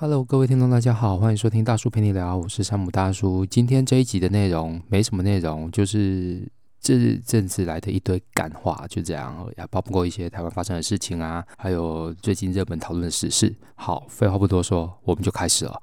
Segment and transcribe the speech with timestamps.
[0.00, 3.44] Hello，各位听众，大家好，欢迎收听大叔陪你聊，我是山姆大叔。
[3.44, 6.48] 今天这一集的内容没什么内容，就是
[6.80, 13.52] 这阵子来的一堆感话，就这样，也包括一些台湾发生的事情啊，还有最近热门讨论的时事。
[13.74, 15.82] 好，废话不多说，我们就开始了。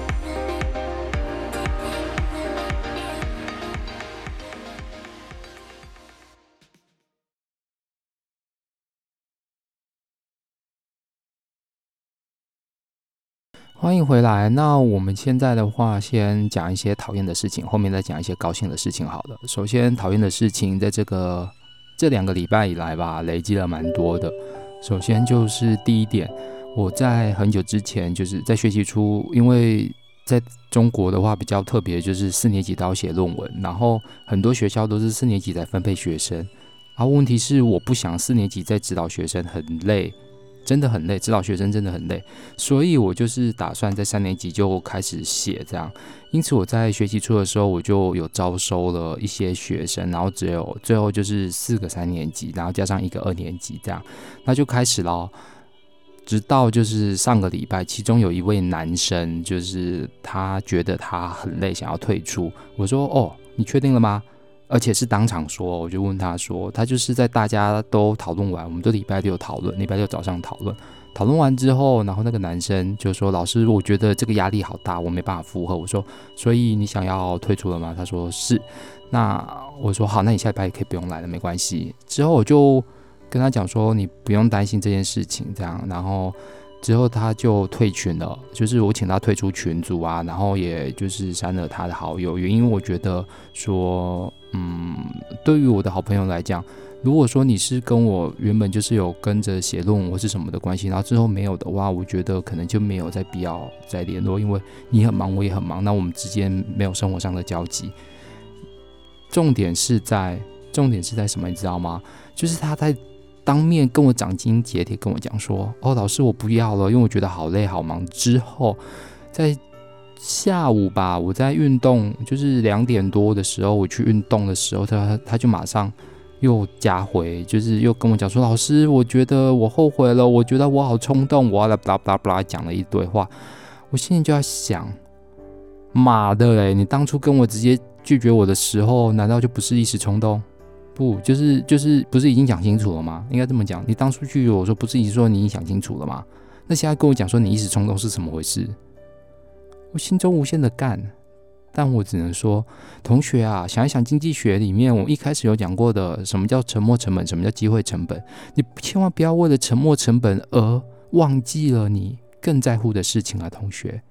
[13.81, 14.47] 欢迎回来。
[14.47, 19.07] 那我们现在的话，先讲一些讨厌的事情，后面再讲一些高兴的事情。
[19.07, 21.49] 好了，首先讨厌的事情，在这个
[21.97, 24.31] 这两个礼拜以来吧，累积了蛮多的。
[24.83, 26.29] 首先就是第一点，
[26.75, 29.91] 我在很久之前，就是在学习初，因为
[30.27, 40.13] 在中国的话比较特别，就是四年级都要写论文，然后很多学校都是四年级在分配学生，然后问题是我不想四年级在指导学生很累。
[40.71, 42.23] 真的很累，指导学生真的很累，
[42.55, 45.91] 所以我就是打算在三年级就开始写这样。
[46.31, 54.01] 因此我在学期初的时候，我就有招收了一些学生，然后只有最后就是四个三年级，然后加上一个二年级这样，
[54.45, 55.29] 那就开始了。
[56.25, 62.49] 直到就是上个礼拜，其中有一位男生，就是他觉得他很累，想要退出。
[62.77, 64.23] 我说：“哦，你确定了吗？”
[64.71, 70.73] 而且是当场说，我就问他说，他就是在大家都讨论完，我们都礼拜六讨论，礼拜六早上讨论，
[71.13, 76.03] 讨论完之后，然后那个男生就说：“老师，我觉得这个压力好大，我没办法负荷。”我说
[76.35, 78.61] ：“所以你想要退出了吗？”他说：“是。”
[79.11, 79.45] 那
[79.81, 82.81] 我说：“好，那你下礼拜也可以不用来了，没关系。”之后我就
[83.29, 86.33] 跟他讲说：“你不用担心这件事情，这样。”然后。
[86.81, 92.39] 之后他就退群了，就是我请他退出群组啊，然后也就是删了他的好友。
[92.39, 93.23] 原因我觉得
[93.53, 94.95] 说，嗯，
[95.43, 96.63] 对于我的好朋友来讲，
[97.01, 107.91] 如果说你是跟我原本就是有跟着写论文或是什么的关系，然后之后没有的话，我觉得可能就没有再必要再联络，因为你很忙，我也很忙，那我们之间没有生活上的交集。
[109.29, 110.39] 重点是在，
[110.71, 112.01] 重点是在什么，你知道吗？
[112.35, 112.95] 就是他在。
[113.43, 118.77] 当面跟我斩钉截铁跟我讲说：“哦，老师，我不要了，因为我觉得好累好忙。”之后，
[119.31, 119.57] 在
[120.23, 125.91] 下午吧，我在运动，就是两点多的时候，我去运动的时候，他他就马上
[126.41, 133.27] 又加回，就是又跟我讲说：“老师，我觉得我后悔了，我觉得我好冲动，我要来巴拉巴拉巴拉讲了一堆话。”
[133.89, 134.87] 我心里就在想
[135.91, 140.39] ：“妈的嘞，你当初跟我直接拒绝我的时候，难道就不是一时冲动？”
[140.93, 143.25] 不，就是就是不是已经讲清楚了吗？
[143.31, 146.23] 应该这么讲，你当初拒绝我说不是已经说你已经想清楚了吗？
[146.67, 148.69] 那现在跟我讲说你一时冲动是怎么回事？
[149.91, 151.01] 我心中无限的干，
[151.71, 152.65] 但我只能说，
[153.03, 158.23] 同学啊，想一想经济学里面我一开始有讲过的，什么叫沉没成本，什么叫机会成本？
[158.55, 160.81] 你千万不要为了沉没成本而
[161.11, 164.01] 忘记了你更在乎的事情啊，同学，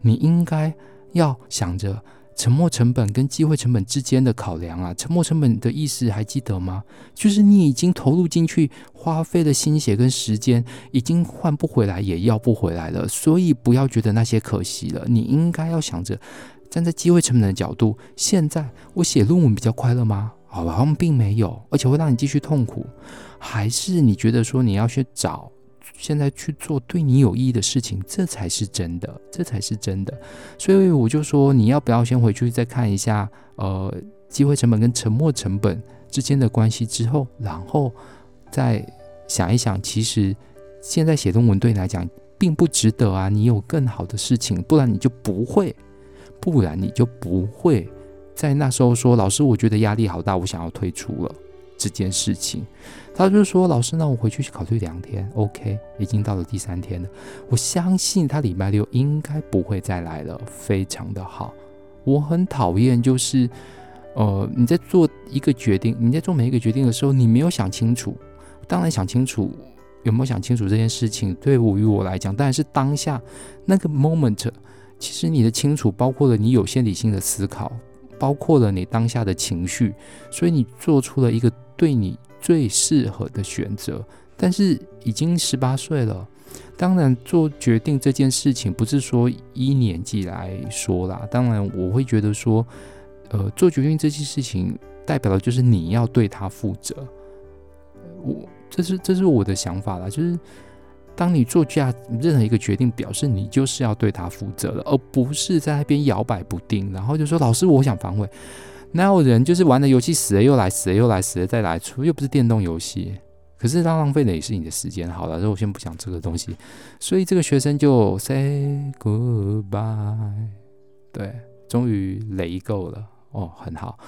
[0.00, 0.74] 你应该
[1.12, 2.02] 要想着。
[2.38, 6.84] 沉没成本跟机会成本之间的考量啊，沉没成本的意思还记得吗？
[7.12, 13.08] 就是你已经投入进去，花费了心血跟时间，已经换不回来，也要不回来了。
[13.08, 16.16] 所以不要觉得那些可惜了，你应该要想着
[16.70, 17.98] 站在机会成本的角度。
[18.14, 20.32] 现在我写论文比较快乐吗？
[20.46, 22.86] 好像并没有，而且会让你继续痛苦。
[23.40, 25.50] 还是你觉得说你要去找？
[25.96, 30.12] 现在去做对你有意义的事情，这才是真的，这才是真的。
[30.58, 33.92] 所以我就说，你要不要先回去再看一下，呃，
[34.28, 37.92] 机会成本跟沉没成本之间的关系之后，然后
[38.50, 38.84] 再
[39.26, 40.34] 想一想，其实
[40.80, 45.74] 现在写论文对你来讲并不值得啊，你有更好的事情，不然你就不会，
[46.40, 47.88] 不然你就不会
[48.34, 51.34] 在那时候说，老师，我觉得压力好大，我想要退出了。
[51.78, 52.66] 这件事情，
[53.14, 57.08] 他就说：“老师，那我回去去考虑两天，OK，已经到了第三天了。
[57.48, 61.54] 我相信他礼拜六应该不会再来了，非常的好。
[62.04, 63.48] 我很讨厌，就是
[64.14, 68.16] 呃，你在做一个决定，你在做每一个决定的时候，你没有想清楚。
[68.66, 69.50] 当然想清楚，
[70.02, 73.22] 有没有想清楚这件事情，对我于我来讲，当然是当下
[73.64, 74.50] 那个 moment。
[74.98, 77.70] 其实你的清楚，包括了你有限理性的思考，
[78.18, 79.94] 包括了你当下的情绪，
[80.30, 84.04] 所以你做出了一个。”对你最适合的选择，
[84.36, 86.26] 但是已经十八岁了，
[86.76, 91.24] 当然，做决定这件事情不是说依年纪来说啦。
[91.30, 92.66] 当然，我会觉得说，
[93.30, 94.76] 呃，做决定这件事情
[95.06, 96.96] 代表的就是你要对他负责。
[98.24, 100.36] 我这是这是我的想法啦，就是
[101.18, 108.30] 当你做下任何一个决定，表示你就是要对他负责了，而不是在那边摇摆不定，然后就说老师，我想反悔。
[108.92, 113.14] 哪有人就是玩的游戏死了又来，死了又来，死了再来出，又不是电动游戏。
[113.58, 115.10] 可是他浪费的也是你的时间。
[115.10, 116.56] 好了，那我先不讲这个东西。
[117.00, 120.14] 所以这个学生就 say goodbye，
[121.12, 121.34] 对，
[121.68, 123.98] 终于雷够了哦，很好。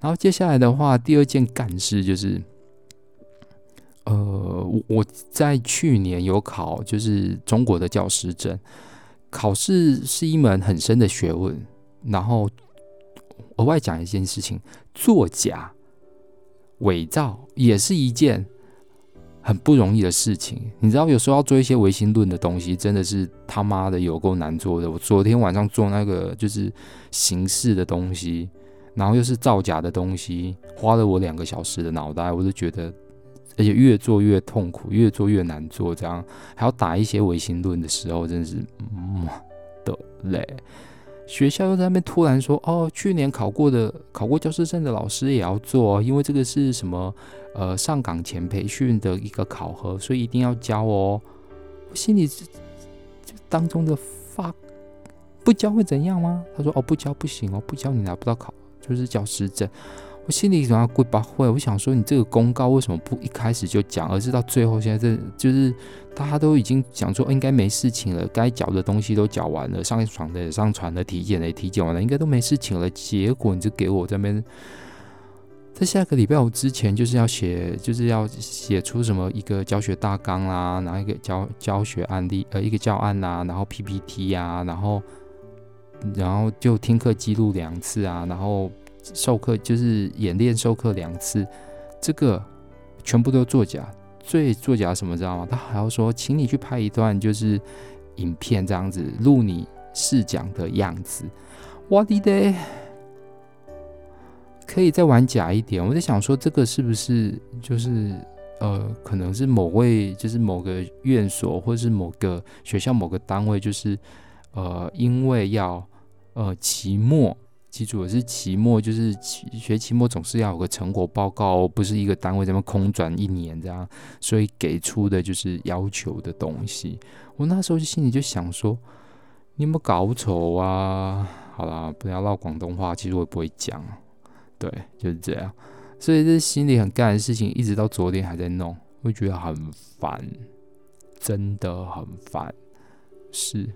[0.00, 2.42] 然后接下来的话，第二件干事就是，
[4.86, 8.58] 我在去年有考，就是中国的教师证，
[9.30, 11.60] 考试是一门很深的学问，
[12.04, 12.48] 然后。
[13.56, 14.60] 额外讲一件事情，
[14.94, 15.72] 作假、
[16.78, 18.44] 伪造也是一件
[19.42, 20.70] 很不容易的事情。
[20.78, 24.88] 你知道，有时候要做一些唯心论的东西，真的是他妈的有够难做的。
[24.88, 26.72] 我昨天晚上做那个就是
[27.10, 28.48] 形式的东西，
[28.94, 32.92] 然后又是造假的东西，花了我两个小时的脑袋，我就觉得，
[33.58, 35.94] 而且越做越痛苦，越做越难做。
[35.94, 36.24] 这样
[36.54, 38.56] 还要打一些唯心论的时候，真是
[38.94, 39.26] 嗯
[39.84, 40.46] 的累。
[41.26, 47.14] 学校又在那边突然说：“哦，去年考过的、考过教师证的老师也要做，因为这个是什么？
[47.54, 51.20] 呃，上岗前培训的一个考核，所以一定要教哦。”
[51.90, 52.46] 我心里这
[53.48, 54.54] 当中的发
[55.44, 56.42] 不教会怎样吗？
[56.56, 59.68] 他说：“哦，不教不行哦，不教你拿不到考，就是教师证。”
[60.28, 65.74] 我心里想要跪八会，我想说你这个公告为什么不一开始就讲，而是到最后现在这就是
[66.14, 72.90] 大家都已经讲说应该没事情了，该缴的东西都缴完了，上传的也上传了，体检的也体检完了，应该都没事情了。
[72.90, 74.44] 结果你就给我这边，
[75.72, 85.02] 在下个礼拜五之前就是要写，就是要写出什么一个教学大纲啦，然后一个教教学案例，呃，一个教案啦，然后 PPT 啊，然后
[86.14, 88.70] 然后就听课记录两次啊，然后。
[89.02, 91.46] 授课就是演练授课两次，
[92.00, 92.42] 这个
[93.02, 93.88] 全部都作假。
[94.20, 95.46] 最作假什么知道吗？
[95.50, 97.58] 他还要说，请你去拍一段就是
[98.16, 101.24] 影片这样子录你试讲的样子。
[101.88, 102.54] 我的爹，
[104.66, 105.82] 可以再玩假一点。
[105.82, 108.14] 我在想说，这个是不是就是
[108.60, 113.98] 呃，可能是某位就是某个院所或者是某个学校某个单位，就是
[114.52, 115.82] 呃，因为要
[116.34, 117.34] 呃期末。
[117.78, 119.16] 记住，我是期末，就是
[119.52, 123.88] 学期末总是要有个成果报告，不是一个单位这么空转一年这样，
[124.20, 126.98] 所以给出的就是要求的东西。
[127.36, 128.76] 我那时候就心里就想说，
[129.54, 131.28] 你有没有搞错啊？
[131.54, 133.80] 好啦，不要唠广东话，其实我也不会讲。
[134.58, 135.52] 对，就是这样。
[136.00, 140.20] 所以这心里很干的事情，一直到昨天还在弄，会觉得很烦，
[141.20, 142.52] 真的很烦，
[143.30, 143.70] 是。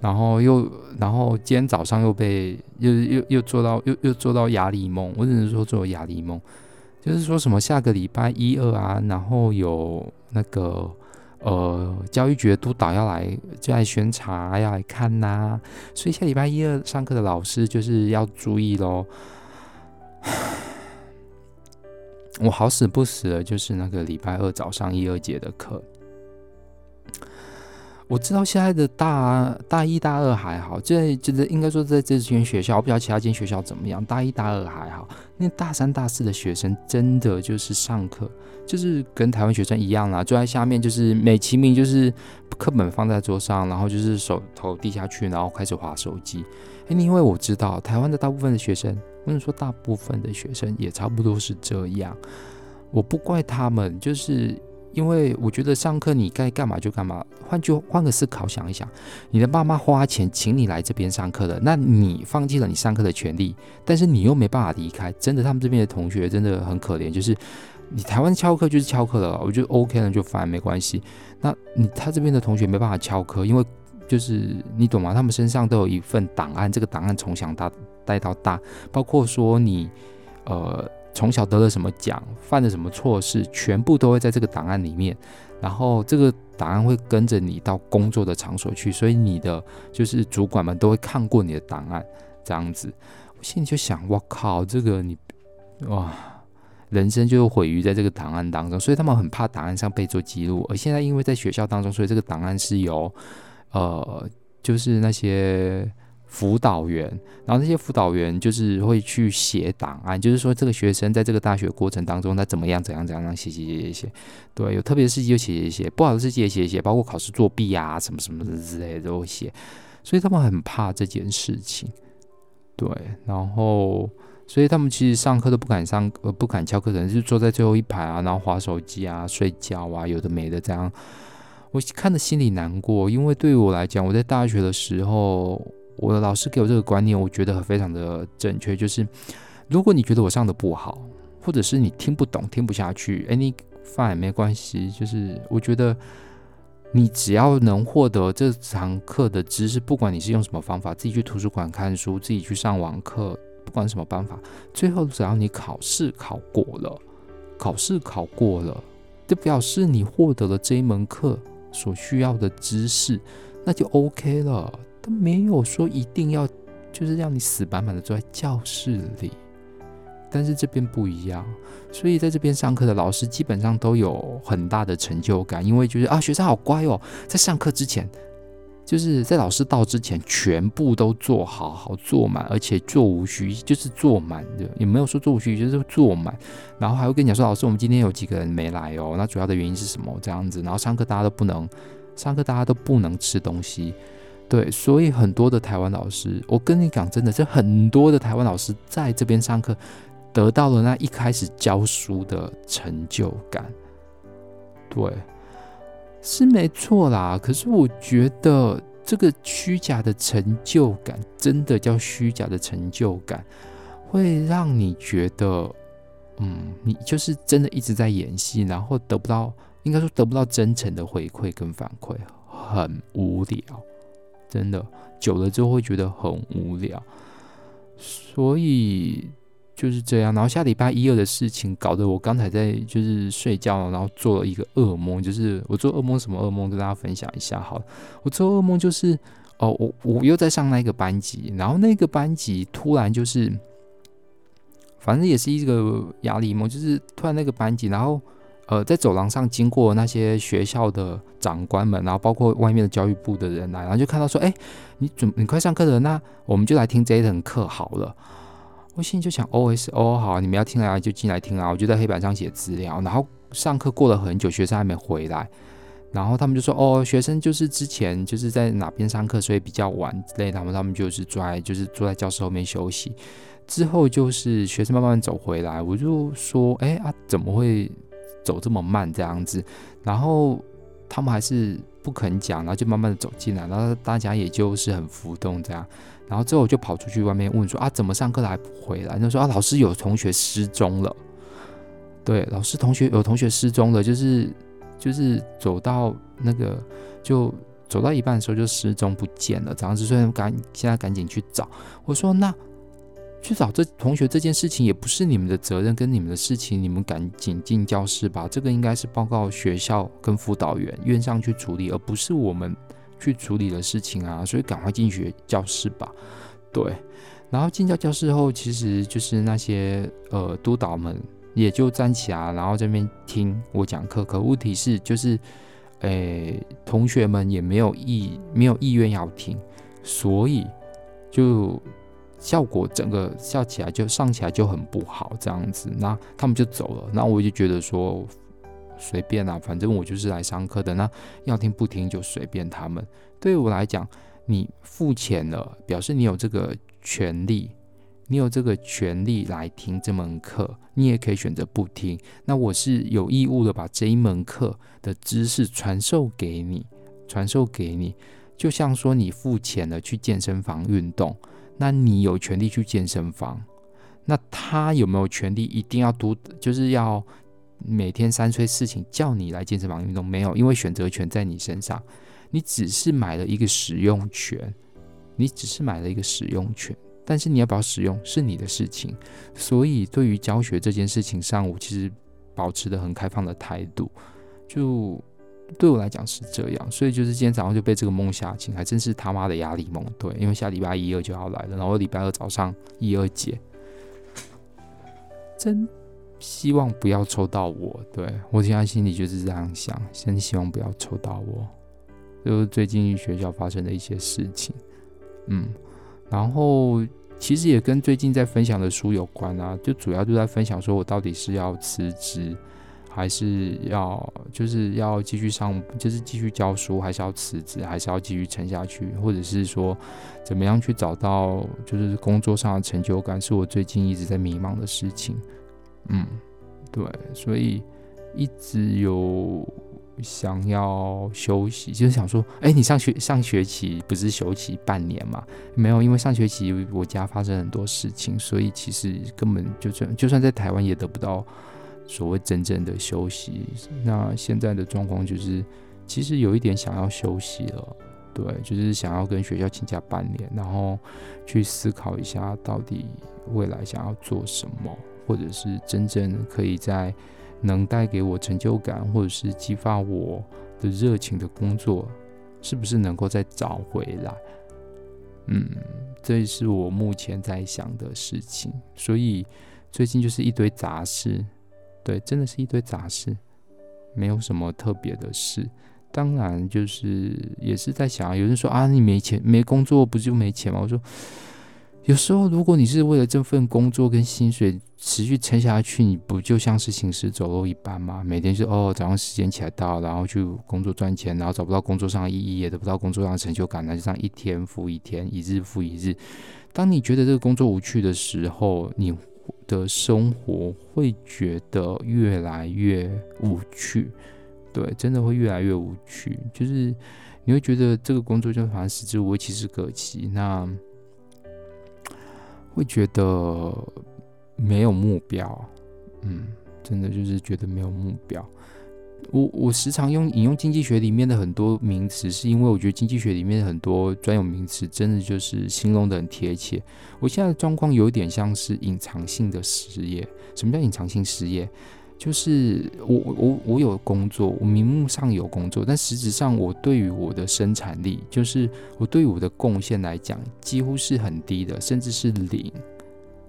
[0.00, 6.40] 然后又，然后今天早上又被又又又做到又又做到压力梦，我只能说做压力梦，
[7.00, 10.90] 就是说什么下个礼拜一二啊，然后有那个
[11.40, 15.58] 呃教育局的督导要来就来巡查要来看呐、
[15.94, 19.06] 所以下礼拜一二上课的老师就是要注意喽。
[22.40, 25.80] 我好死不死的，就是那个礼拜二早上一二节的课。
[28.06, 34.04] 我知道现在的大大一、大二还好，这就是应该说在这间学校，我不知道其他间学校怎么样。
[34.04, 35.08] 大一、大二还好，
[35.38, 38.30] 那大三、大四的学生真的就是上课，
[38.66, 42.12] 就是跟台湾学生一样啦，坐在下面就是美其名就是
[42.58, 46.44] 课本放在桌上，然后就是手头低下去，然后开始滑手机。
[46.88, 48.94] 诶，因为我知道台湾的大部分的学生，
[49.24, 52.14] 或者说大部分的学生也差不多是这样，
[52.90, 54.54] 我不怪他们，就是。
[54.94, 58.88] 因为我觉得上课你该干嘛就干嘛，换句换个思考想一想，
[59.30, 67.36] 你的爸妈花钱请你来这边上课的，那你放弃了你上课的权利，但是你又没办法离开，真的，他们这边的同学真的很可怜，就是
[67.90, 71.02] 你台湾翘课就是翘课了，我觉得 OK 了就反没关系。
[71.40, 73.64] 那你他这边的同学没办法翘课，因为
[74.06, 75.12] 就是你懂吗？
[75.12, 77.70] 他们身上都有一份档案，这个档案从小到
[78.04, 78.60] 带到大，
[78.92, 79.90] 包括说你
[80.44, 80.88] 呃。
[81.14, 85.16] 从小得了什么奖，犯了什么错事，全部都会在这个档案里面。
[85.60, 92.04] 然后这个档案会跟着你到工作的场所去，所以你的就是主管们都会看过你的档案，
[92.44, 92.92] 这样子。
[93.38, 95.16] 我心里就想，我靠，这个你
[95.86, 96.12] 哇，
[96.90, 100.66] 人生就毁于在这个档案当中，所以他们很怕档案上被做记录。
[100.68, 103.10] 而现在因为在学校当中，所以这个档案是由
[103.70, 104.28] 呃，
[104.62, 105.90] 就是那些
[106.34, 107.06] 辅导员，
[107.46, 114.12] 然后那些辅导员就是会去写档案，就是说这个学生在这个大学过程当中，他怎么样怎样怎样写写写写写，
[114.52, 119.52] 对，有特别事情就写写写，不好的事情也写写，包括考试作弊啊什么什么的之类都会写，
[120.02, 121.88] 所以他们很怕这件事情，
[122.74, 122.88] 对，
[123.24, 124.10] 然后
[124.48, 130.90] 所以他们其实上课都不敢上，呃，不敢翘课，可能就坐在最后一排啊，然后划手机啊、睡觉啊，有的没的这样，
[131.70, 135.64] 我看着心里难过，因为对于我来讲，我在大学的时候。
[135.96, 138.76] 我的老师给我这个观念，我觉得非常的正确。
[138.76, 139.06] 就是
[139.68, 140.98] 如果你觉得我上的不好，
[141.40, 144.90] 或者是你听不懂、听不下去，any fine 没关系。
[144.90, 145.96] 就是我觉得
[146.92, 154.38] 你只要能获得这堂课的知识，不管你是用什么方法，自己去图书馆看书，自己去上网课，不管什么办法，
[154.72, 156.98] 最后只要你考试考过了，
[157.58, 158.82] 考试考过了，
[159.26, 161.38] 就表示你获得了这一门课
[161.72, 163.20] 所需要的知识，
[163.64, 164.72] 那就 OK 了。
[165.04, 166.48] 都没有说一定要，
[166.90, 169.30] 就是让你死板板的坐在教室里，
[170.30, 171.44] 但是这边不一样，
[171.92, 178.08] 所以在这边上课的老师基本上都有很大的成就感，因为就是啊，学生好乖哦，在上课之前，
[178.86, 186.34] 就是在老师到之前，全部都做好好坐满，而且座无虚席，就是坐满的，也没有说座无虚席，就是坐满，
[186.78, 190.16] 然后还会跟你讲说，老师，我们今天有几个人没来哦，那主要的原因是什么？
[190.22, 191.68] 这样子，然后上课大家都不能
[192.16, 193.92] 上课，大家都不能吃东西。
[194.48, 199.76] 对，所以很多的台湾老师，我跟你讲，真的，这很多的台湾老师在这边上课，
[200.32, 203.64] 得到了那一开始教书的成就感。
[204.90, 205.12] 对，
[206.20, 207.38] 是没错啦。
[207.42, 213.44] 可是我觉得这个虚假的成就感，真的叫虚假的成就感，
[214.08, 215.68] 会让你觉得，
[216.38, 222.14] 嗯，你就是真的一直在演戏，然后得不到，应该说得不到真诚的回馈跟反馈，
[222.46, 223.62] 很无聊。
[224.54, 224.86] 真的
[225.18, 227.02] 久了之后会觉得很无聊，
[227.98, 229.28] 所以
[229.74, 230.32] 就是这样。
[230.32, 235.20] 然后下礼拜一二的事情搞得我刚才在就是睡觉，然后做了一个噩梦。
[235.20, 237.84] 就是我做噩梦什么噩梦，跟大家分享一下好了。
[238.22, 239.18] 我做噩梦就是
[239.58, 243.52] 哦，我我又在上那个班级，然后那个班级突然就是，
[245.00, 248.20] 反正也是一个压力梦，就是突然那个班级，然后。
[248.66, 254.52] 呃，在走廊上经过那些学校的长官们，然后包括外面的教育部的人来，然后就看到说：“哎，
[254.98, 258.14] 你准你快上课了，那我们就来听这一堂课好了。”
[258.96, 265.46] 我心里就想：“OS 哦，好，你们要听啊，就进来听啊。”我就在黑板上写资料，然后上课过了很久，学生还没回来，
[266.12, 273.12] 然后他们就说：“哦，学生就是之前就是在哪边上课，所以比较晚之类。”他们他们就是坐在就是坐在教室后面休息。
[273.66, 277.90] 之后就是学生慢慢走回来，我就说：“哎啊，怎么会？”
[278.44, 279.64] 走这么慢这样子，
[280.02, 280.62] 然后
[281.08, 285.84] 他们还是不肯讲，然后就慢慢的走进来，然后大家也就是很浮动这样，
[286.28, 289.18] 然后之后就跑出去外面问说啊，怎么上课了还不回来？
[289.18, 291.16] 他说啊，老师有同学失踪了，
[292.24, 294.48] 对，老师同学有同学失踪了，就是
[294.98, 296.82] 就是走到那个
[297.22, 297.52] 就
[297.88, 301.68] 走到一半的时候就失踪不见了，这样子，所以赶现在赶紧去找。
[302.04, 302.54] 我说那。
[303.44, 308.48] 去找这同学这件事情也不是你们的责任跟你们的事情，你们赶紧进教室吧。
[308.50, 312.74] 这个应该是报告学校跟辅导员院上去处理，而不是我们
[313.20, 314.46] 去处理的事情啊。
[314.46, 316.10] 所以赶快进学教室吧。
[316.72, 316.90] 对，
[317.50, 321.20] 然后进到教室后，其实就是那些呃督导们
[321.52, 324.24] 也就站起来，然后这边听我讲课。
[324.24, 325.38] 可问题是，就是
[326.00, 329.58] 诶、同学们也没有意没有意愿要听，
[330.02, 330.66] 所以
[331.30, 331.78] 就。
[332.44, 337.10] 效果整个笑起来就上起来就很不好，这样子，那他们就走了。
[337.10, 338.22] 那我就觉得说
[338.98, 341.10] 随便啦，反正我就是来上课的，那
[341.44, 343.02] 要听不听就随便他们。
[343.40, 344.06] 对我来讲，
[344.44, 347.70] 你付钱了，表示你有这个权利，
[348.26, 352.20] 你有这个权利来听这门课，你也可以选择不听。
[352.44, 356.84] 那我是有义务的，把这一门课的知识传授给你，
[357.26, 358.14] 传授给你，
[358.54, 361.34] 就像说你付钱了去健身房运动。
[361.76, 363.62] 那你有权利去健身房，
[364.24, 367.24] 那他有没有权利一定要读，就是要
[367.78, 370.24] 每天三催四请叫你来健身房运动？
[370.24, 372.02] 没有，因为选择权在你身上，
[372.50, 374.74] 你只是买了一个使用权，
[375.36, 379.16] 你只是买了一个使用权，但是你要不要使用是你的事情。
[379.54, 382.10] 所以对于教学这件事情上，我其实
[382.54, 384.10] 保持的很开放的态度，
[384.68, 385.22] 就。
[385.78, 390.04] 对我来讲是这样，所以就是今天早上就被这个梦吓醒，还真是他妈的压力梦。
[390.18, 393.58] 对，因为下礼拜一二就要来了，然后礼拜二早上一二节，
[395.58, 395.88] 真
[396.38, 397.98] 希望不要抽到我。
[398.12, 401.66] 对，我现在心里就是这样想，真希望不要抽到我。
[402.44, 404.74] 就是最近学校发生的一些事情，
[405.46, 405.66] 嗯，
[406.28, 407.04] 然后
[407.38, 412.54] 其实也跟最近在分享的书有关啊，就主要就在分享说我到底是要辞职。
[413.14, 419.96] 还是要就是要继续上，就是继续教书，还是要辞职，还是要继续撑下去，或者是说
[420.42, 425.36] 怎么样去找到就是工作上的成就感，是我最近一直在迷茫的事情。
[426.08, 426.26] 嗯，
[426.90, 427.80] 对，所以
[428.34, 429.64] 一直有
[430.20, 435.40] 想要休息，就是想说，哎，你上学上学期不是休息半年吗？
[435.76, 441.46] 没有，因为上学期我家发生很多事情，所以其实根本就算就算在台湾也得不到。
[442.06, 443.66] 所谓真正的休息，
[444.04, 445.64] 那现在的状况就是，
[446.06, 447.96] 其实有一点想要休息了，
[448.34, 450.98] 对，就是想要跟学校请假半年，然后
[451.46, 453.06] 去思考一下到底
[453.54, 454.94] 未来想要做什么，
[455.26, 457.14] 或者是真正可以在
[457.62, 460.44] 能带给我成就感，或者是激发我
[460.80, 462.06] 的热情的工作，
[462.60, 464.34] 是不是能够再找回来？
[465.46, 465.70] 嗯，
[466.22, 469.46] 这是我目前在想的事情，所以
[469.90, 471.42] 最近就是一堆杂事。
[472.04, 473.36] 对，真的是一堆杂事，
[474.14, 475.68] 没有什么特别的事。
[476.12, 480.78] 当然，就是也是在想，有人说啊，你没钱，没工作不就没钱吗？
[480.80, 481.00] 我说，
[482.04, 488.22] 有时候如果你是为了这份工作跟薪水持续撑下去，你不就像是行尸走肉一般吗？
[488.22, 496.14] 每天就哦，早上时间起来到，然后去工作赚钱，然后找不到工作上的意义，也得不到工作上的成就感，那就这样一天复一天，一日复一日。
[496.72, 499.12] 当你觉得这个工作无趣的时候，你。
[499.66, 503.10] 的生活会觉得越来越
[503.40, 504.10] 无趣，
[504.72, 506.38] 对，真的会越来越无趣。
[506.52, 506.94] 就是
[507.44, 510.30] 你会觉得这个工作就好像食之无味，弃之可惜。
[510.32, 510.68] 那
[512.74, 513.72] 会觉得
[514.56, 515.68] 没有目标，
[516.22, 516.48] 嗯，
[516.82, 518.44] 真的就是觉得没有目标。
[519.30, 526.82] 我我时常用引用经济学里面的很多名词，是因为我觉得经济学里面的很多专有名词真的就是形容得很贴切。
[527.20, 530.26] 我现在的状况有点像是隐藏性的失业。
[530.54, 531.68] 什么叫隐藏性失业？
[532.16, 542.72] 就是我我我有工作，我名目上有工作，但实质上我对于我的生产力，就是我对于我的贡献来讲，几乎是很低的，甚至是零。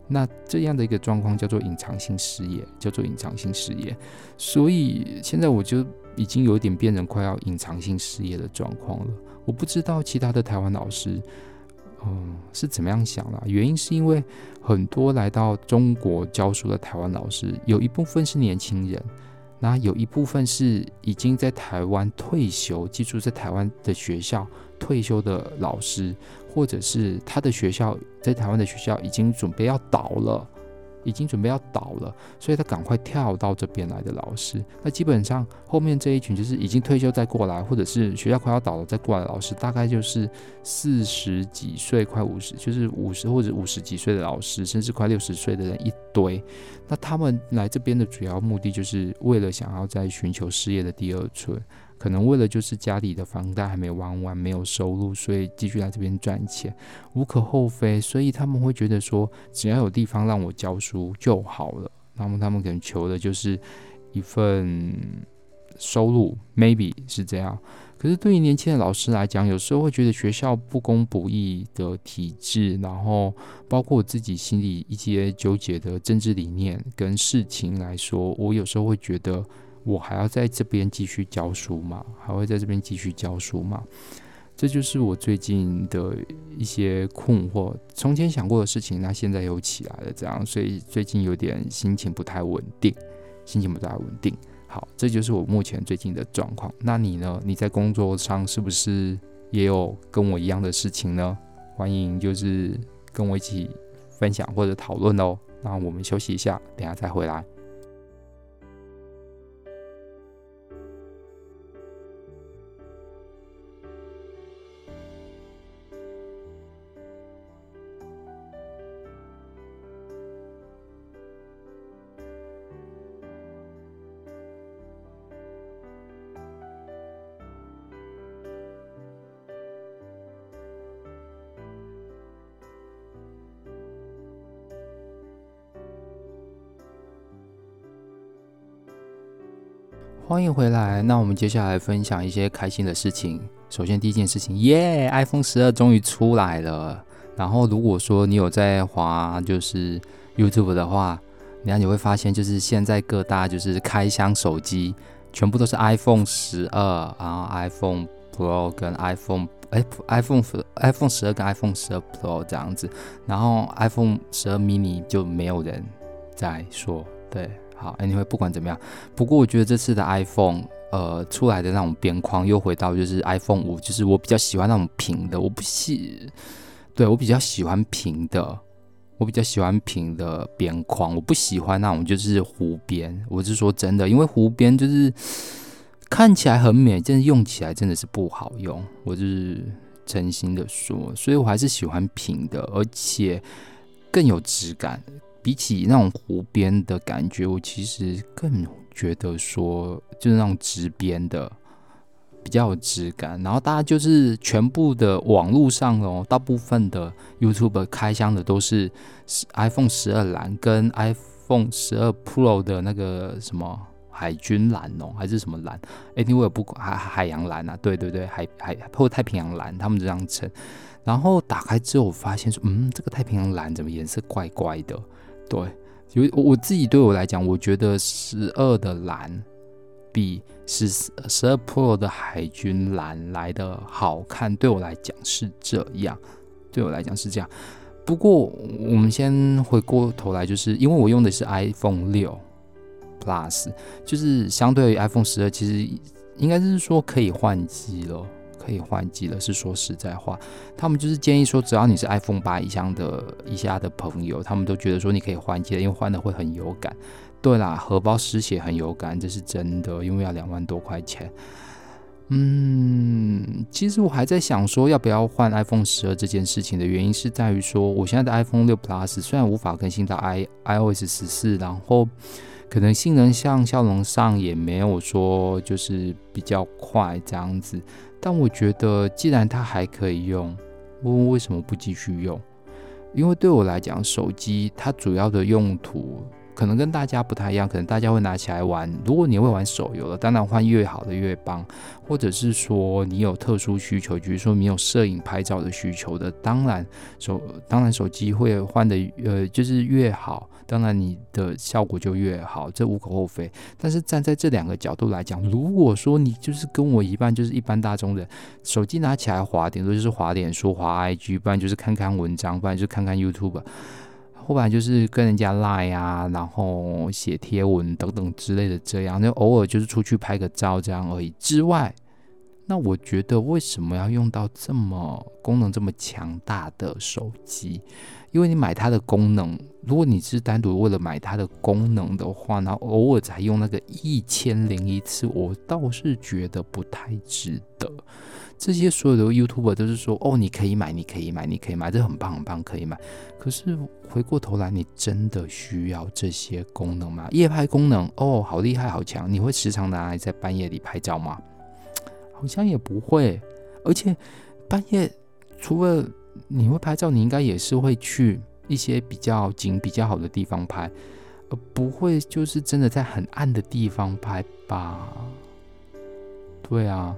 [0.07, 3.95] 那这样的一个状况叫做隐藏性失业，叫做隐藏性失业。
[4.37, 9.07] 所以现在我就已经有点变成快要隐藏性失业的状况了。
[9.45, 11.21] 我不知道其他的台湾老师，
[12.05, 13.41] 嗯，是怎么样想的？
[13.45, 14.23] 原因是因为
[14.61, 19.03] 很多来到中国教书的台湾老师，有一部分是年轻人，
[19.59, 24.47] 那有一部分是已经在台湾退休，寄宿在台湾的学校
[24.79, 26.15] 退休的老师。
[26.47, 30.47] 或者是他的学校在台湾的学校已经准备要倒了，
[31.03, 34.63] 已经准备要倒了，所以他赶快跳到这边来的老师。
[34.81, 40.29] 那基本上后面这一群就是已经退休再过来，或者是学校快要倒了再过来的老师，大概就是
[40.63, 46.41] 四十几岁，快五十，就是五十或者五十几岁的老师，甚至快六十岁的人一堆。
[46.87, 51.61] 那他们来这边的主要目的，就是为了想要在寻求事业的第二春。
[51.97, 56.75] 可能为了就是家里的房贷还没还完，没有收入，所以继续来这边赚钱，
[57.13, 58.01] 无可厚非。
[58.01, 61.89] 所以他们会觉得说，只要有地方让我教书就好了。
[62.15, 63.59] 那么他们可能求的就是
[64.11, 64.93] 一份
[65.77, 67.57] 收入，maybe 是这样。
[67.97, 73.33] 可是对于年轻的老师来讲，有时候会觉得学校不公不义的体制，然后
[73.69, 79.43] 包括我自己心里一些纠结的政治理念跟事情来说，我有时候会觉得。
[79.85, 82.05] 我还要在这边继续教书吗？
[82.19, 83.81] 还会在这边继续教书吗？
[84.57, 86.15] 这就是我最近的
[86.57, 87.75] 一些困惑。
[87.93, 92.95] 从前想过的事情，那现在又起来了，这样，所以最近有点心情不太稳定，
[93.45, 94.35] 心情不太稳定。
[94.65, 96.73] 好，这就是我目前最近的状况。
[96.79, 97.39] 那你呢？
[97.43, 99.19] 你在工作上是不是
[99.51, 101.37] 也有跟我一样的事情呢？
[101.75, 102.79] 欢迎就是
[103.11, 103.69] 跟我一起
[104.09, 105.37] 分享或者讨论哦。
[105.61, 107.43] 那我们休息一下，等下再回来。
[140.27, 141.03] 欢迎回来。
[141.03, 143.39] 那我们接下来分享一些开心的事情。
[143.69, 146.99] 首先，第一件事情，耶，iPhone 十二终于出来了。
[147.35, 150.01] 然后，如果说你有在滑就是
[150.35, 151.21] YouTube 的话，
[151.63, 154.95] 那你会发现，就是现在各大就是开箱手机
[155.31, 160.43] 全部都是 iPhone 十二，然后 iPhone Pro 跟 iPhone iPhone
[160.77, 162.89] iPhone 十二跟 iPhone 十二 Pro 这样子，
[163.27, 165.85] 然后 iPhone 十二 mini 就没有人
[166.33, 167.05] 在说。
[167.29, 168.79] 对，好，Anyway，不管怎么样，
[169.15, 176.29] 不过我觉得这次的 iPhone 呃出来的那种边框又回到就是 iPhone 五，就是我比较喜欢那种平的，我不喜，
[176.93, 178.59] 对，我比较喜欢平的。
[179.17, 183.25] 我比较喜欢平的边框，我不喜欢那种就是弧边。
[183.29, 185.13] 我是说真的，因为弧边就是
[186.11, 188.83] 看起来很美，但是用起来真的是不好用。
[189.05, 189.63] 我就是
[190.05, 193.41] 真心的说，所以我还是喜欢平的，而且
[194.11, 195.01] 更有质感。
[195.45, 201.51] 比起那种湖边的感觉，我其实更觉得说就是那种直边的。
[202.43, 208.87] 比较有质感，然后大家就是全部的网络上哦，大部分的 YouTube 开箱的都是
[209.55, 213.81] iPhone 十二蓝跟 iPhone 十二 Pro 的那个什么
[214.11, 215.81] 海军蓝哦，还是什么蓝
[216.15, 220.47] ？Anyway 不管海海洋蓝啊，对对对，海海或太平洋蓝，他们这样称。
[221.03, 224.95] 然后打开之后，发现说，嗯，这个太平洋蓝怎么颜色怪怪的？
[225.49, 225.61] 对，
[226.13, 229.43] 因为我自己对我来讲，我觉得十二的蓝。
[230.11, 236.17] 比十十二 Pro 的海军蓝来的好看，对我来讲是这样，
[236.71, 237.49] 对我来讲是这样。
[238.05, 242.39] 不过我们先回过头来，就是因为我用的是 iPhone 六
[243.21, 243.67] Plus，
[244.05, 245.85] 就是相对于 iPhone 十二，其实
[246.37, 248.25] 应该是说可以换机了，
[248.65, 249.39] 可以换机了。
[249.39, 250.39] 是说实在话，
[250.75, 256.95] 他们就是建议说，只要你是 iPhone 八以上的以下的朋友，他们都觉得说你可以换机了，因为换的会很有感。
[257.41, 261.31] 对啦，荷包失血很有感，这是真的，因为要两万多块钱。
[262.29, 272.09] 嗯，其实我还在想说要不要换 iPhone 十二这件事情的原因是在于说，我现在的 iPhone 六 Plus 虽然无法更新到 i iOS 十四，然后
[272.67, 277.79] 可能性能上效能上也没有说就是比较快这样子，
[278.19, 280.55] 但我觉得既然它还可以用，
[281.03, 282.39] 我为什么不继续用？
[283.13, 286.23] 因为对我来讲，手机它主要的用途。
[286.55, 288.91] 可能跟大家不太一样，可能大家会拿起来玩。
[289.05, 291.63] 如果你会玩手游的，当然换越好的越棒。
[292.07, 296.85] 或者是说你有特殊需求，比如说你有摄影拍照的需求的，当然
[297.17, 303.51] 手当然手机会换的呃就是越好，当然你的效果就越好，这无可厚非。
[303.79, 308.27] 但是站在这两个角度来讲，如果说你就是跟我一般，就是一般大众的，
[308.63, 313.63] 手机拿起来滑，顶多就是滑脸书、滑 IG，不然就是看看文章，不然就看看 YouTube。
[314.47, 321.33] 后来就是跟人家赖啊，然后写贴文等等之类的，这样就偶尔就是出去拍个照这样而已。
[321.39, 321.91] 之外，
[322.67, 327.81] 那我觉得为什么要用到这么功能这么强大的手机？
[328.31, 337.91] 因为你买它的功能，如果你是单独为了买它的功能的话，然后偶尔才用那个一千零一次，我倒是觉得不太值得。
[338.57, 342.97] 这些所有的 YouTuber 都是说，哦，你可以买，你可以买，你可以买，这很棒很棒，可以买。
[343.37, 343.77] 可是
[344.09, 347.27] 回过头来，你真的需要这些功能吗？
[347.31, 349.31] 夜拍功能，哦，好厉害，好强！
[349.31, 351.39] 你会时常拿来在半夜里拍照吗？
[352.33, 353.39] 好像也不会。
[353.83, 354.15] 而且
[354.67, 355.11] 半夜
[355.59, 356.03] 除了
[356.47, 360.89] 你会拍照，你应该也是会去一些比较景比较好的地方拍，
[361.49, 365.13] 而不会就是真的在很暗的地方拍吧？
[366.67, 367.15] 对啊。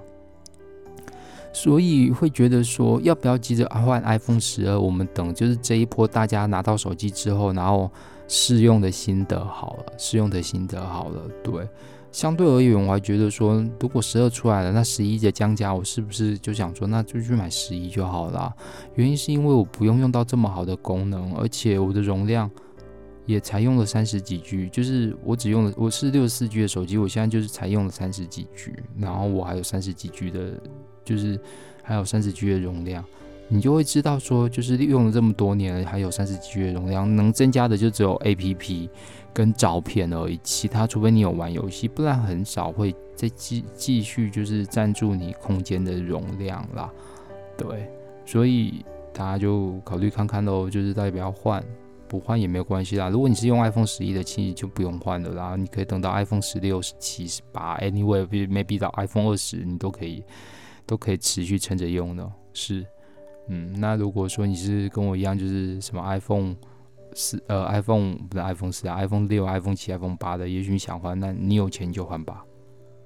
[1.52, 4.78] 所以会觉得说，要不要急着换 iPhone 十二？
[4.78, 7.90] 我们等就是这一波大家拿到手机之后，然后
[8.28, 11.22] 试用的心得好了，试用的心得好了。
[11.42, 11.66] 对，
[12.12, 18.54] 相对而言，我还觉得说，如果十二出来了，那十一的降价，我是不是就想说，那就去买十一就好了？
[18.94, 22.48] 原因是因为我不用用到这么好的功能，而且我的容量
[23.26, 30.60] 也才用了三十几 G，就是我只用了，我是六十四 G 的手机，我现在就是才用了三十几 G，然后我还有三十几 G 的。
[31.08, 31.40] 就是
[31.82, 33.02] 还有三十 G 的容量，
[33.48, 38.90] 你就会知道说，就是利用了这么多年，还有三十 G 的容量，能增加的就只有 APP
[39.32, 40.38] 跟照片而已。
[40.42, 46.92] 其他除非你有玩游戏，不然很少会再继继续就是占住你空间的容量啦。
[47.56, 47.88] 对，
[48.26, 51.64] 所以大家就考虑看看喽，就是到底要不要换，
[52.06, 53.08] 不换也没有关系啦。
[53.08, 55.56] 如果你是用 iPhone 十一的，其实就不用换了啦。
[55.56, 60.22] 你可以等到 iPhone 十六、十七、十八，Anyway，maybe 到 iPhone 二十，你都可以。
[60.88, 62.84] 都可以持续撑着用的，是，
[63.48, 66.56] 嗯，那如果说你是跟我一样，就是什么 iPhone
[67.12, 72.42] 四，呃，iPhone 不是 iPhone 四啊，iPhone 六、iPhone 七、iPhone 八的，也许你想换，那你有钱就换吧，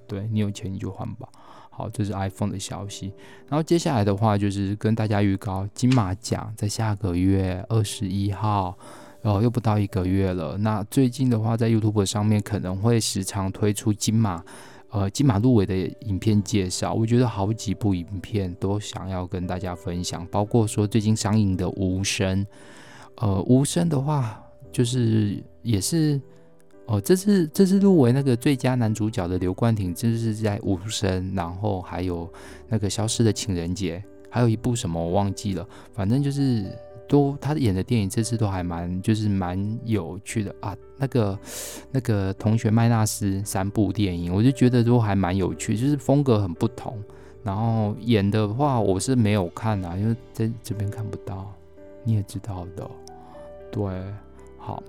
[0.07, 1.27] 对，你有钱你就换吧。
[1.69, 3.11] 好，这是 iPhone 的消息。
[3.49, 8.77] 然后接下来的话就是跟大家预告，金马奖在下个月二十一号，
[9.21, 10.57] 然后又不到一个月了。
[10.57, 14.41] 那最近的话，在 YouTube 上面可能会时常推出金马。
[14.93, 22.45] 呃金马入围的影片介绍，我觉得好几部影片都想要跟大家分享，包括说最近上映的《无声》，
[23.15, 26.21] 呃，《无声》的话就是也是。
[26.85, 32.29] 哦，这次这次入围那个最佳男主角的刘冠廷，就是在《无声》，然后还有
[32.67, 33.97] 那个《消失的情人节》，
[34.29, 40.75] 还有一部什么我忘记了，反正就是都他演的电影这次都还蛮就是蛮有趣的啊。
[40.97, 41.37] 那个
[41.91, 47.01] 那个同学麦纳斯三部电影，我就觉得都还蛮有趣，就是风格很不同。
[47.43, 51.53] 然后演的话，我是没有看啊，因为在这边看不到，
[52.03, 52.89] 你也知道的，
[53.71, 53.83] 对。
[54.65, 54.81] 好，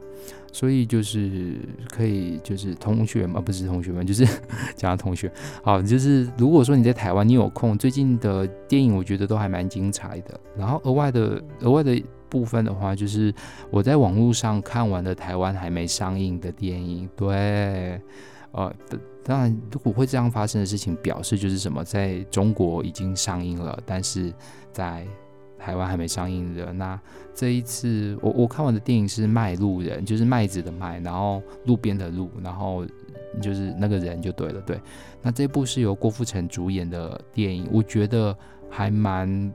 [0.54, 1.58] 所以就是
[1.90, 4.24] 可以，就是同学们，不是同学们，就是
[4.76, 5.28] 讲同学。
[5.64, 10.38] 好，就是如果说你在台湾，你有空，最近的电影我觉得都还蛮精彩的。
[10.56, 13.34] 然后额外的额外的部分的话，就是
[13.68, 17.10] 我在网络上看完了台湾还没上映的电影。
[17.16, 18.00] 对，
[18.52, 18.72] 呃，
[19.24, 24.32] 当然如果会这样发生的事情，表示就是什么，在中国已经上映了，但是
[24.70, 25.04] 在。
[25.64, 27.00] 台湾还没上映的，那
[27.34, 32.84] 这一次我我看完的电影是《麦路人》，就是麦子的麦，然后路边的路，然后
[33.40, 34.78] 就是那个人就对了，对。
[35.22, 38.36] 那这部是由郭富城主演的电影，我觉得
[38.68, 39.54] 还蛮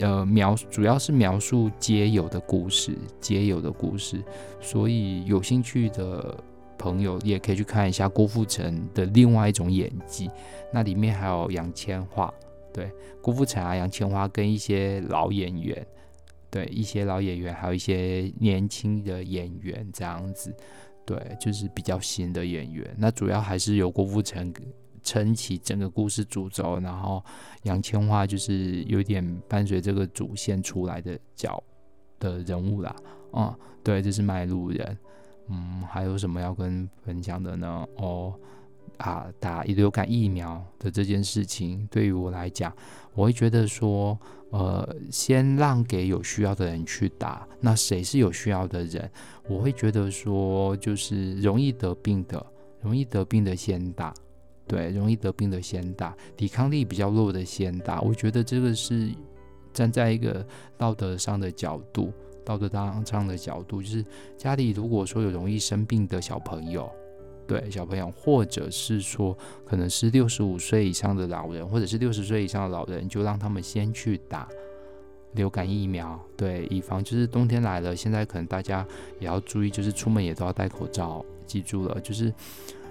[0.00, 4.20] 呃描，主要是描述街友的故事，街友的故事，
[4.60, 6.36] 所以有兴趣的
[6.76, 10.28] 朋友也可以去看一下郭富城的另外一种演技，
[10.72, 12.28] 那里面还有杨千嬅。
[12.74, 15.86] 对，郭富城啊，杨千嬅跟一些老演员，
[16.50, 20.52] 对，一些老演员，还有一些年轻的演员这样子，
[21.06, 22.92] 对，就是比较新的演员。
[22.98, 24.52] 那主要还是由郭富城
[25.04, 27.24] 撑起整个故事主轴，然后
[27.62, 31.62] 杨千嬅就是有点伴随这个主线出来的角
[32.18, 32.96] 的人物啦。
[33.34, 34.98] 嗯，对，这是卖路人。
[35.48, 37.86] 嗯，还有什么要跟分享的呢？
[37.98, 38.34] 哦。
[38.98, 42.72] 啊，打流感疫苗的这件事情，对于我来讲，
[43.14, 44.18] 我会觉得说，
[44.50, 47.46] 呃，先让给有需要的人去打。
[47.60, 49.10] 那谁是有需要的人？
[49.48, 52.44] 我会觉得说，就是容易得病的，
[52.80, 54.14] 容易得病的先打，
[54.66, 58.00] 对，容易得病的先打，抵抗力比较弱的先打。
[58.00, 59.10] 我觉得这个是
[59.72, 60.46] 站在一个
[60.78, 62.12] 道德上的角度，
[62.44, 64.04] 道德当上的角度，就是
[64.36, 66.88] 家里如果说有容易生病的小朋友。
[67.46, 74.48] 对小朋友，或者是说，可能是六十五岁以上的老人，或者是六十岁以上的老人，就让他们先去打
[75.32, 76.18] 流感疫苗。
[76.36, 78.86] 对，以防就是冬天来了，现在可能大家
[79.20, 81.24] 也要注意，就是出门也都要戴口罩。
[81.46, 82.32] 记住了，就是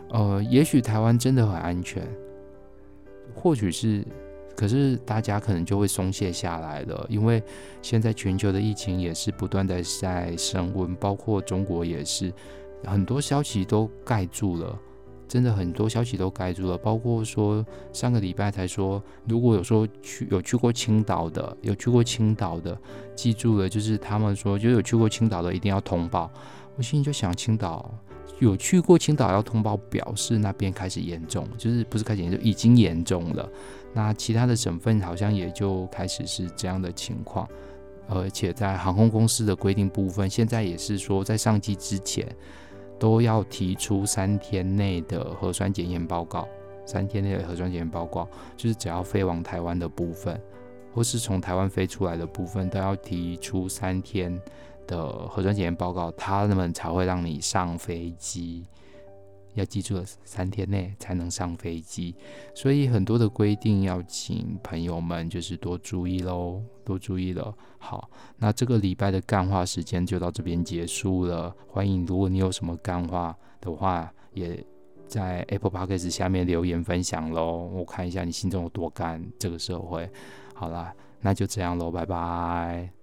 [0.10, 2.08] 呃，也许台湾真的很安全，
[3.34, 4.06] 或许是，
[4.56, 7.42] 可是大家可能就会松懈下来了，因为
[7.82, 12.32] 现在全球的疫情也是不断的在升温，包括中国也是。
[12.86, 14.78] 很多消息都盖住了，
[15.28, 22.78] 真的很多消息都盖住了，包括说上个礼拜才说，如果有说去有去过青岛的，有去过青岛的，
[23.15, 26.32] 记住了，就是他们说就有去过青岛的一定要通报。
[26.76, 27.89] 我心里就想，青岛
[28.39, 33.50] 有去过青岛要通报，表示那边开始严重，就是不是开始严重，已经严重了。
[33.93, 37.48] 那其他的省份好像也就开始是这样的情况，
[38.08, 42.28] 而且在航空公司的规定部分，现在也是说在上机之前。
[43.04, 46.48] 都要提出三天内的核酸检验报告，
[46.86, 50.42] 三天内的核酸检验报告，就是只要飞往台湾的部分，
[50.94, 54.42] 或是从台湾飞出来的部分，都要提出三天
[54.88, 58.63] 的核酸检验报告，他们才会让你上飞机。
[59.56, 62.16] 要记住了，三天内才能上飞机，
[62.56, 67.54] 所以很多的规定要请朋友们就是多注意喽，都注意了。
[67.78, 71.56] 好，那这个礼拜的干话时间就到这边结束了。
[71.67, 74.63] 欢迎，如果你有什么干话的话，也
[75.08, 77.69] 在 Apple Podcast 下面留言分享喽。
[77.74, 80.10] 我看一下你心中有多干这个社会。
[80.54, 83.03] 好啦，那就这样喽，拜拜。